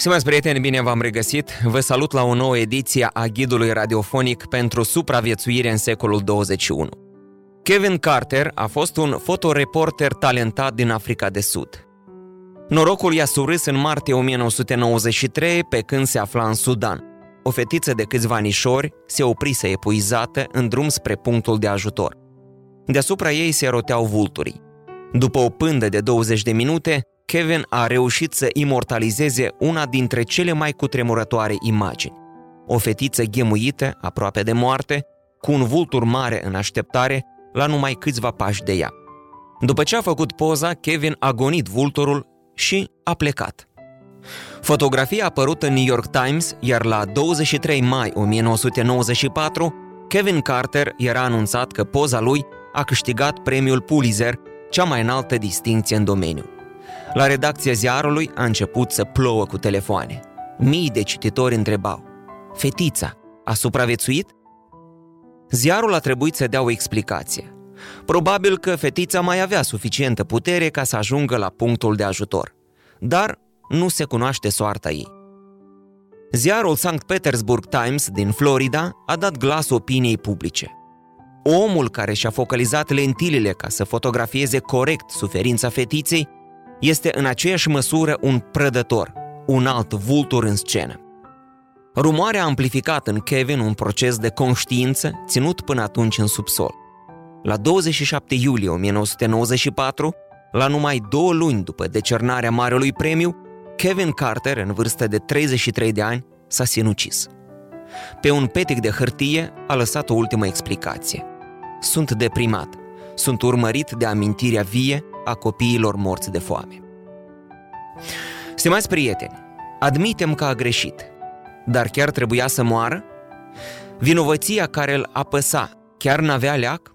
Stimați 0.00 0.24
prieteni, 0.24 0.60
bine 0.60 0.82
v-am 0.82 1.00
regăsit! 1.00 1.50
Vă 1.64 1.80
salut 1.80 2.12
la 2.12 2.24
o 2.24 2.34
nouă 2.34 2.58
ediție 2.58 3.10
a 3.12 3.26
ghidului 3.26 3.72
radiofonic 3.72 4.44
pentru 4.46 4.82
supraviețuire 4.82 5.70
în 5.70 5.76
secolul 5.76 6.20
21. 6.24 6.88
Kevin 7.62 7.96
Carter 7.96 8.50
a 8.54 8.66
fost 8.66 8.96
un 8.96 9.18
fotoreporter 9.22 10.12
talentat 10.12 10.74
din 10.74 10.90
Africa 10.90 11.30
de 11.30 11.40
Sud. 11.40 11.86
Norocul 12.68 13.14
i-a 13.14 13.24
surâs 13.24 13.64
în 13.64 13.76
martie 13.76 14.14
1993 14.14 15.64
pe 15.64 15.80
când 15.80 16.06
se 16.06 16.18
afla 16.18 16.46
în 16.46 16.54
Sudan. 16.54 17.04
O 17.42 17.50
fetiță 17.50 17.92
de 17.94 18.02
câțiva 18.02 18.34
anișori 18.34 18.92
se 19.06 19.22
oprise 19.22 19.68
epuizată 19.68 20.46
în 20.52 20.68
drum 20.68 20.88
spre 20.88 21.14
punctul 21.14 21.58
de 21.58 21.66
ajutor. 21.66 22.16
Deasupra 22.86 23.32
ei 23.32 23.52
se 23.52 23.68
roteau 23.68 24.04
vulturii. 24.04 24.60
După 25.12 25.38
o 25.38 25.48
pândă 25.48 25.88
de 25.88 26.00
20 26.00 26.42
de 26.42 26.52
minute, 26.52 27.02
Kevin 27.32 27.66
a 27.68 27.86
reușit 27.86 28.32
să 28.32 28.48
imortalizeze 28.52 29.48
una 29.58 29.86
dintre 29.86 30.22
cele 30.22 30.52
mai 30.52 30.72
cutremurătoare 30.72 31.54
imagini. 31.60 32.16
O 32.66 32.78
fetiță 32.78 33.22
ghemuită, 33.22 33.98
aproape 34.00 34.42
de 34.42 34.52
moarte, 34.52 35.06
cu 35.40 35.52
un 35.52 35.64
vultur 35.64 36.04
mare 36.04 36.46
în 36.46 36.54
așteptare, 36.54 37.24
la 37.52 37.66
numai 37.66 37.92
câțiva 37.92 38.30
pași 38.30 38.62
de 38.62 38.72
ea. 38.72 38.90
După 39.60 39.82
ce 39.82 39.96
a 39.96 40.00
făcut 40.00 40.32
poza, 40.32 40.72
Kevin 40.72 41.16
a 41.18 41.32
gonit 41.32 41.66
vulturul 41.66 42.26
și 42.54 42.90
a 43.04 43.14
plecat. 43.14 43.68
Fotografia 44.60 45.22
a 45.22 45.26
apărut 45.26 45.62
în 45.62 45.72
New 45.72 45.84
York 45.84 46.06
Times, 46.06 46.56
iar 46.60 46.84
la 46.84 47.04
23 47.04 47.80
mai 47.80 48.10
1994, 48.14 49.74
Kevin 50.08 50.40
Carter 50.40 50.92
era 50.96 51.22
anunțat 51.22 51.72
că 51.72 51.84
poza 51.84 52.20
lui 52.20 52.46
a 52.72 52.82
câștigat 52.82 53.38
premiul 53.38 53.80
Pulitzer, 53.80 54.34
cea 54.70 54.84
mai 54.84 55.00
înaltă 55.00 55.36
distinție 55.36 55.96
în 55.96 56.04
domeniu. 56.04 56.44
La 57.12 57.26
redacția 57.26 57.72
ziarului 57.72 58.30
a 58.34 58.44
început 58.44 58.90
să 58.90 59.04
plouă 59.04 59.44
cu 59.44 59.58
telefoane. 59.58 60.20
Mii 60.58 60.90
de 60.90 61.02
cititori 61.02 61.54
întrebau, 61.54 62.04
fetița 62.54 63.12
a 63.44 63.54
supraviețuit? 63.54 64.26
Ziarul 65.50 65.94
a 65.94 65.98
trebuit 65.98 66.34
să 66.34 66.46
dea 66.46 66.62
o 66.62 66.70
explicație. 66.70 67.52
Probabil 68.04 68.58
că 68.58 68.76
fetița 68.76 69.20
mai 69.20 69.40
avea 69.40 69.62
suficientă 69.62 70.24
putere 70.24 70.68
ca 70.68 70.84
să 70.84 70.96
ajungă 70.96 71.36
la 71.36 71.48
punctul 71.48 71.94
de 71.94 72.04
ajutor. 72.04 72.54
Dar 72.98 73.38
nu 73.68 73.88
se 73.88 74.04
cunoaște 74.04 74.48
soarta 74.48 74.90
ei. 74.90 75.08
Ziarul 76.32 76.76
St. 76.76 77.02
Petersburg 77.06 77.66
Times 77.66 78.08
din 78.08 78.30
Florida 78.30 78.90
a 79.06 79.16
dat 79.16 79.36
glas 79.36 79.70
opiniei 79.70 80.18
publice. 80.18 80.70
Omul 81.42 81.90
care 81.90 82.12
și-a 82.12 82.30
focalizat 82.30 82.90
lentilele 82.90 83.50
ca 83.50 83.68
să 83.68 83.84
fotografieze 83.84 84.58
corect 84.58 85.10
suferința 85.10 85.68
fetiței 85.68 86.28
este 86.80 87.10
în 87.14 87.26
aceeași 87.26 87.68
măsură 87.68 88.18
un 88.20 88.38
prădător, 88.38 89.12
un 89.46 89.66
alt 89.66 89.92
vultur 89.92 90.44
în 90.44 90.56
scenă. 90.56 91.00
Rumoarea 91.94 92.42
a 92.42 92.46
amplificat 92.46 93.06
în 93.06 93.18
Kevin 93.18 93.58
un 93.58 93.72
proces 93.72 94.16
de 94.16 94.28
conștiință 94.28 95.10
ținut 95.26 95.60
până 95.60 95.82
atunci 95.82 96.18
în 96.18 96.26
subsol. 96.26 96.74
La 97.42 97.56
27 97.56 98.34
iulie 98.34 98.68
1994, 98.68 100.14
la 100.52 100.66
numai 100.66 101.02
două 101.10 101.32
luni 101.32 101.62
după 101.62 101.86
decernarea 101.86 102.50
Marelui 102.50 102.92
Premiu, 102.92 103.36
Kevin 103.76 104.10
Carter, 104.10 104.56
în 104.56 104.72
vârstă 104.72 105.06
de 105.06 105.18
33 105.18 105.92
de 105.92 106.02
ani, 106.02 106.26
s-a 106.48 106.64
sinucis. 106.64 107.26
Pe 108.20 108.30
un 108.30 108.46
petic 108.46 108.80
de 108.80 108.88
hârtie 108.88 109.52
a 109.66 109.74
lăsat 109.74 110.10
o 110.10 110.14
ultimă 110.14 110.46
explicație. 110.46 111.24
Sunt 111.80 112.10
deprimat. 112.10 112.68
Sunt 113.14 113.42
urmărit 113.42 113.90
de 113.90 114.06
amintirea 114.06 114.62
vie 114.62 115.04
a 115.28 115.34
copiilor 115.34 115.96
morți 115.96 116.30
de 116.30 116.38
foame. 116.38 116.82
Stimați 118.54 118.88
prieteni, 118.88 119.38
admitem 119.78 120.34
că 120.34 120.44
a 120.44 120.54
greșit, 120.54 121.10
dar 121.66 121.86
chiar 121.86 122.10
trebuia 122.10 122.46
să 122.46 122.62
moară? 122.62 123.04
Vinovăția 123.98 124.66
care 124.66 124.94
îl 124.94 125.10
apăsa 125.12 125.70
chiar 125.96 126.20
n-avea 126.20 126.54
leac? 126.54 126.92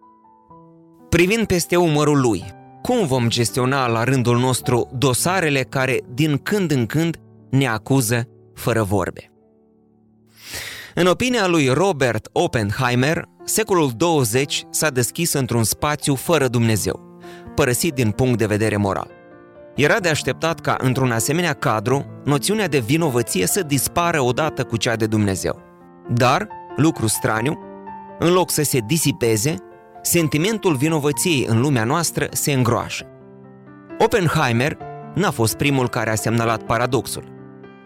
Privind 1.09 1.47
peste 1.47 1.75
umărul 1.75 2.19
lui, 2.19 2.43
cum 2.81 3.05
vom 3.05 3.29
gestiona 3.29 3.87
la 3.87 4.03
rândul 4.03 4.37
nostru 4.37 4.89
dosarele 4.97 5.61
care 5.61 5.99
din 6.13 6.37
când 6.37 6.71
în 6.71 6.85
când 6.85 7.17
ne 7.49 7.67
acuză 7.67 8.27
fără 8.53 8.83
vorbe? 8.83 9.31
În 10.95 11.07
opinia 11.07 11.47
lui 11.47 11.67
Robert 11.67 12.29
Oppenheimer, 12.31 13.23
secolul 13.43 13.91
20 13.97 14.63
s-a 14.69 14.89
deschis 14.89 15.33
într-un 15.33 15.63
spațiu 15.63 16.15
fără 16.15 16.47
Dumnezeu 16.47 17.12
părăsit 17.55 17.93
din 17.93 18.11
punct 18.11 18.37
de 18.37 18.45
vedere 18.45 18.77
moral. 18.77 19.11
Era 19.75 19.99
de 19.99 20.09
așteptat 20.09 20.59
ca, 20.59 20.75
într-un 20.79 21.11
asemenea 21.11 21.53
cadru, 21.53 22.05
noțiunea 22.23 22.67
de 22.67 22.79
vinovăție 22.79 23.47
să 23.47 23.61
dispară 23.61 24.21
odată 24.21 24.63
cu 24.63 24.77
cea 24.77 24.95
de 24.95 25.05
Dumnezeu. 25.05 25.61
Dar, 26.09 26.47
lucru 26.75 27.07
straniu, 27.07 27.59
în 28.19 28.33
loc 28.33 28.51
să 28.51 28.63
se 28.63 28.79
disipeze, 28.87 29.55
sentimentul 30.01 30.75
vinovăției 30.75 31.45
în 31.47 31.61
lumea 31.61 31.83
noastră 31.83 32.27
se 32.31 32.51
îngroașă. 32.51 33.05
Oppenheimer 33.99 34.77
n-a 35.15 35.31
fost 35.31 35.55
primul 35.55 35.89
care 35.89 36.09
a 36.09 36.15
semnalat 36.15 36.63
paradoxul. 36.63 37.31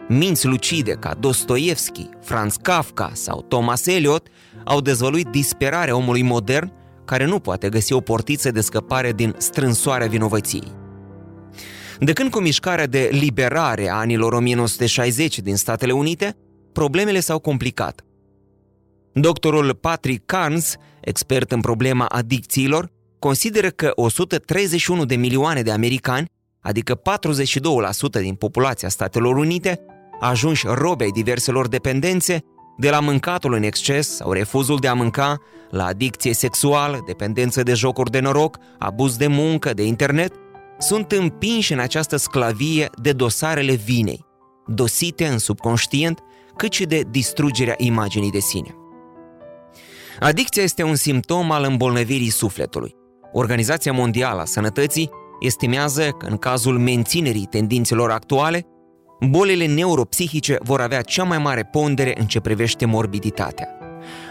Minți 0.08 0.48
lucide 0.48 0.92
ca 0.92 1.14
Dostoevski, 1.20 2.10
Franz 2.22 2.56
Kafka 2.62 3.10
sau 3.14 3.42
Thomas 3.42 3.86
Eliot 3.86 4.28
au 4.64 4.82
dezvăluit 4.82 5.28
disperarea 5.28 5.96
omului 5.96 6.22
modern 6.22 6.72
care 7.08 7.26
nu 7.26 7.40
poate 7.40 7.70
găsi 7.70 7.94
o 7.94 8.00
portiță 8.00 8.52
de 8.52 8.62
scăpare 8.62 9.12
din 9.12 9.36
strânsoarea 9.38 10.08
vinovăției. 10.08 10.72
De 12.00 12.14
când 12.14 12.32
cu 12.32 12.40
mișcarea 12.40 12.86
de 12.86 13.10
liberare 13.12 13.90
a 13.90 13.96
anilor 13.96 14.34
1960 14.34 15.40
din 15.40 15.56
Statele 15.56 15.92
Unite, 15.92 16.36
problemele 16.74 17.20
s-au 17.20 17.40
complicat. 17.40 18.02
Doctorul 19.14 19.74
Patrick 19.74 20.26
Carnes, 20.26 20.76
expert 21.02 21.52
în 21.52 21.62
problema 21.62 22.06
adicțiilor, 22.06 22.92
consideră 23.20 23.70
că 23.70 23.92
131 23.96 25.06
de 25.06 25.16
milioane 25.16 25.62
de 25.62 25.72
americani, 25.72 26.28
adică 26.62 27.02
42% 28.18 28.22
din 28.22 28.36
populația 28.36 28.90
Statelor 28.90 29.36
Unite, 29.36 29.80
ajunși 30.20 30.66
robei 30.70 31.12
diverselor 31.12 31.68
dependențe, 31.68 32.44
de 32.78 32.90
la 32.90 33.00
mâncatul 33.00 33.54
în 33.54 33.64
exces 33.64 34.16
sau 34.16 34.32
refuzul 34.32 34.78
de 34.78 34.88
a 34.88 34.94
mânca, 34.94 35.38
la 35.70 35.86
adicție 35.86 36.34
sexuală, 36.34 37.04
dependență 37.06 37.64
de 37.64 37.74
jocuri 37.74 38.12
de 38.12 38.20
noroc, 38.20 38.58
abuz 38.80 39.16
de 39.16 39.28
muncă, 39.28 39.74
de 39.74 39.84
internet, 39.84 40.34
sunt 40.78 41.12
împinși 41.12 41.74
în 41.74 41.80
această 41.80 42.16
sclavie 42.16 42.90
de 43.02 43.12
dosarele 43.12 43.74
vinei, 43.74 44.26
dosite 44.66 45.28
în 45.28 45.38
subconștient, 45.38 46.20
cât 46.56 46.72
și 46.72 46.86
de 46.86 47.04
distrugerea 47.12 47.76
imaginii 47.78 48.32
de 48.32 48.40
sine. 48.40 48.76
Adicția 50.20 50.64
este 50.64 50.84
un 50.84 50.96
simptom 50.96 51.52
al 51.52 51.64
îmbolnăvirii 51.64 52.30
sufletului. 52.30 52.96
Organizația 53.32 53.92
Mondială 53.92 54.42
a 54.42 54.46
Sănătății 54.46 55.10
estimează 55.40 56.10
că 56.10 56.26
în 56.26 56.38
cazul 56.38 56.80
menținerii 56.80 57.48
tendințelor 57.50 58.12
actuale, 58.12 58.66
bolile 59.20 59.66
neuropsihice 59.66 60.58
vor 60.62 60.82
avea 60.82 61.02
cea 61.02 61.24
mai 61.24 61.38
mare 61.38 61.64
pondere 61.64 62.14
în 62.20 62.26
ce 62.26 62.40
privește 62.40 62.86
morbiditatea. 62.86 63.68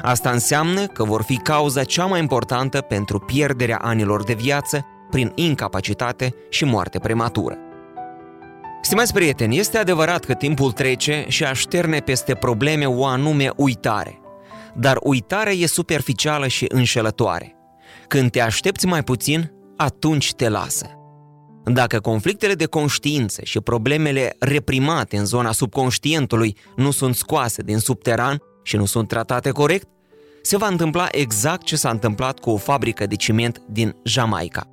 Asta 0.03 0.31
înseamnă 0.31 0.87
că 0.87 1.05
vor 1.05 1.23
fi 1.23 1.37
cauza 1.37 1.85
cea 1.85 2.05
mai 2.05 2.21
importantă 2.21 2.81
pentru 2.81 3.19
pierderea 3.19 3.77
anilor 3.77 4.25
de 4.25 4.35
viață 4.35 4.87
prin 5.11 5.33
incapacitate 5.35 6.35
și 6.51 6.65
moarte 6.65 6.99
prematură. 6.99 7.59
Stimați 8.83 9.13
prieteni, 9.13 9.59
este 9.59 9.79
adevărat 9.79 10.25
că 10.25 10.35
timpul 10.35 10.73
trece 10.73 11.25
și 11.29 11.45
așterne 11.45 11.99
peste 11.99 12.35
probleme 12.35 12.87
o 12.87 13.07
anume 13.07 13.51
uitare. 13.57 14.21
Dar 14.75 14.99
uitarea 15.03 15.53
e 15.53 15.67
superficială 15.67 16.47
și 16.47 16.65
înșelătoare. 16.69 17.57
Când 18.09 18.31
te 18.31 18.41
aștepți 18.41 18.87
mai 18.87 19.03
puțin, 19.03 19.53
atunci 19.77 20.33
te 20.35 20.49
lasă. 20.49 20.96
Dacă 21.73 22.01
conflictele 22.01 22.55
de 22.55 22.67
conștiință 22.67 23.41
și 23.45 23.61
problemele 23.61 24.37
reprimate 24.39 25.17
în 25.17 25.25
zona 25.25 25.53
subconștientului 25.53 26.57
nu 26.77 26.91
sunt 26.91 27.15
scoase 27.15 27.63
din 27.63 27.79
subteran 27.79 28.43
și 28.63 28.77
nu 28.77 28.85
sunt 28.85 29.09
tratate 29.09 29.51
corect, 29.51 29.89
se 30.43 30.57
va 30.57 30.67
întâmpla 30.67 31.07
exact 31.11 31.63
ce 31.63 31.77
s-a 31.77 31.91
întâmplat 31.91 32.39
cu 32.39 32.51
o 32.51 32.57
fabrică 32.57 33.07
de 33.07 33.15
ciment 33.15 33.63
din 33.69 33.97
Jamaica. 34.03 34.67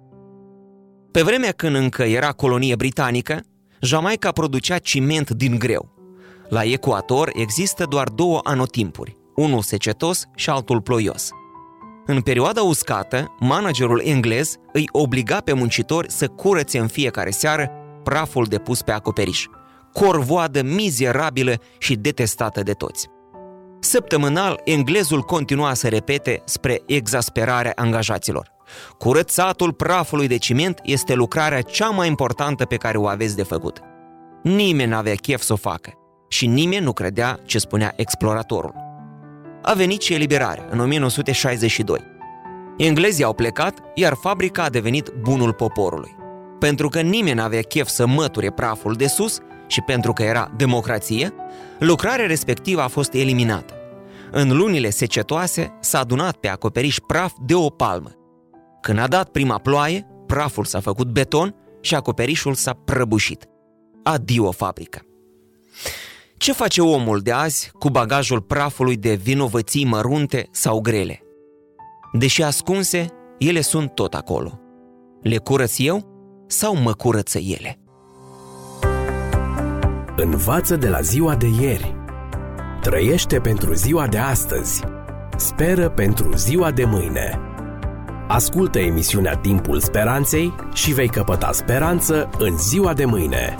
Pe 1.12 1.22
vremea 1.22 1.51
când 1.51 1.75
încă 1.75 2.04
era 2.04 2.31
colonie 2.31 2.75
britanică, 2.75 3.42
Jamaica 3.81 4.31
producea 4.31 4.78
ciment 4.78 5.30
din 5.30 5.60
greu. 5.60 5.94
La 6.50 6.63
ecuator 6.63 7.31
există 7.34 7.86
doar 7.86 8.07
două 8.07 8.40
anotimpuri, 8.44 9.16
unul 9.36 9.62
secetos 9.62 10.24
și 10.36 10.50
altul 10.50 10.81
ploios. 10.81 11.30
În 12.06 12.22
perioada 12.22 12.62
uscată, 12.62 13.36
managerul 13.40 14.02
englez 14.06 14.56
îi 14.74 14.90
obliga 14.92 15.38
pe 15.38 15.54
muncitori 15.54 16.12
să 16.12 16.28
curățe 16.28 16.80
în 16.80 16.88
fiecare 16.88 17.30
seară 17.30 17.72
praful 18.04 18.46
depus 18.46 18.82
pe 18.82 18.92
acoperiș, 18.92 19.46
corvoadă 19.94 20.62
mizerabilă 20.62 21.54
și 21.78 21.96
detestată 21.96 22.64
de 22.64 22.72
toți. 22.72 23.08
Săptămânal, 23.80 24.62
englezul 24.64 25.22
continua 25.22 25.74
să 25.74 25.88
repete 25.88 26.42
spre 26.46 26.82
exasperarea 26.86 27.72
angajaților. 27.76 28.52
Curățatul 28.98 29.74
prafului 29.74 30.28
de 30.28 30.38
ciment 30.38 30.80
este 30.84 31.14
lucrarea 31.14 31.62
cea 31.62 31.90
mai 31.90 32.08
importantă 32.08 32.66
pe 32.66 32.76
care 32.76 32.98
o 32.98 33.08
aveți 33.08 33.36
de 33.36 33.44
făcut. 33.44 33.80
Nimeni 34.44 34.90
n-avea 34.90 35.16
chef 35.16 35.42
să 35.42 35.54
o 35.54 35.56
facă 35.56 35.94
și 36.28 36.48
nimeni 36.48 36.84
nu 36.84 36.94
credea 36.94 37.40
ce 37.46 37.58
spunea 37.58 37.94
exploratorul. 37.96 38.82
A 39.65 39.74
venit 39.74 40.01
și 40.01 40.13
eliberarea, 40.13 40.68
în 40.69 40.80
1962. 40.80 42.00
Englezii 42.77 43.24
au 43.24 43.33
plecat, 43.33 43.80
iar 43.94 44.13
fabrica 44.13 44.63
a 44.63 44.69
devenit 44.69 45.10
bunul 45.21 45.54
poporului. 45.54 46.15
Pentru 46.60 46.89
că 46.89 47.01
nimeni 47.01 47.36
n-avea 47.36 47.62
chef 47.62 47.88
să 47.88 48.07
măture 48.07 48.50
praful 48.51 48.94
de 48.94 49.07
sus 49.07 49.39
și 49.68 49.81
pentru 49.81 50.13
că 50.13 50.24
era 50.24 50.51
democrație, 50.57 51.33
lucrarea 51.80 52.25
respectivă 52.25 52.81
a 52.81 52.88
fost 52.88 53.13
eliminată. 53.13 53.74
În 54.31 54.57
lunile 54.57 54.89
secetoase 54.89 55.77
s-a 55.80 56.00
adunat 56.00 56.36
pe 56.36 56.48
acoperiș 56.48 56.98
praf 57.07 57.33
de 57.45 57.56
o 57.56 57.69
palmă. 57.69 58.12
Când 58.81 59.00
a 59.00 59.07
dat 59.07 59.30
prima 59.30 59.57
ploaie, 59.57 60.07
praful 60.27 60.66
s-a 60.66 60.80
făcut 60.80 61.07
beton 61.07 61.56
și 61.81 61.95
acoperișul 61.95 62.54
s-a 62.54 62.74
prăbușit. 62.74 63.45
Adio 64.04 64.51
fabrică! 64.51 65.12
Ce 66.44 66.51
face 66.54 66.81
omul 66.81 67.19
de 67.19 67.31
azi 67.31 67.72
cu 67.80 67.90
bagajul 67.90 68.42
prafului 68.42 68.98
de 68.98 69.13
vinovății 69.13 69.86
mărunte 69.86 70.48
sau 70.51 70.81
grele? 70.81 71.22
Deși 72.12 72.44
ascunse, 72.44 73.06
ele 73.38 73.62
sunt 73.62 73.94
tot 73.94 74.13
acolo. 74.13 74.60
Le 75.22 75.38
curăț 75.38 75.75
eu 75.78 76.06
sau 76.48 76.75
mă 76.75 76.94
curăță 76.94 77.40
ele? 77.40 77.80
Învață 80.16 80.75
de 80.75 80.90
la 80.90 81.01
ziua 81.01 81.36
de 81.36 81.48
ieri. 81.62 81.95
Trăiește 82.81 83.40
pentru 83.40 83.74
ziua 83.74 84.07
de 84.07 84.18
astăzi. 84.18 84.84
Speră 85.38 85.90
pentru 85.90 86.36
ziua 86.36 86.72
de 86.72 86.86
mâine. 86.86 87.40
Ascultă 88.28 88.80
emisiunea 88.80 89.36
Timpul 89.36 89.80
Speranței 89.80 90.56
și 90.74 90.94
vei 90.94 91.10
căpăta 91.10 91.51
speranță 91.51 92.30
în 92.38 92.57
ziua 92.57 92.94
de 92.94 93.06
mâine. 93.06 93.56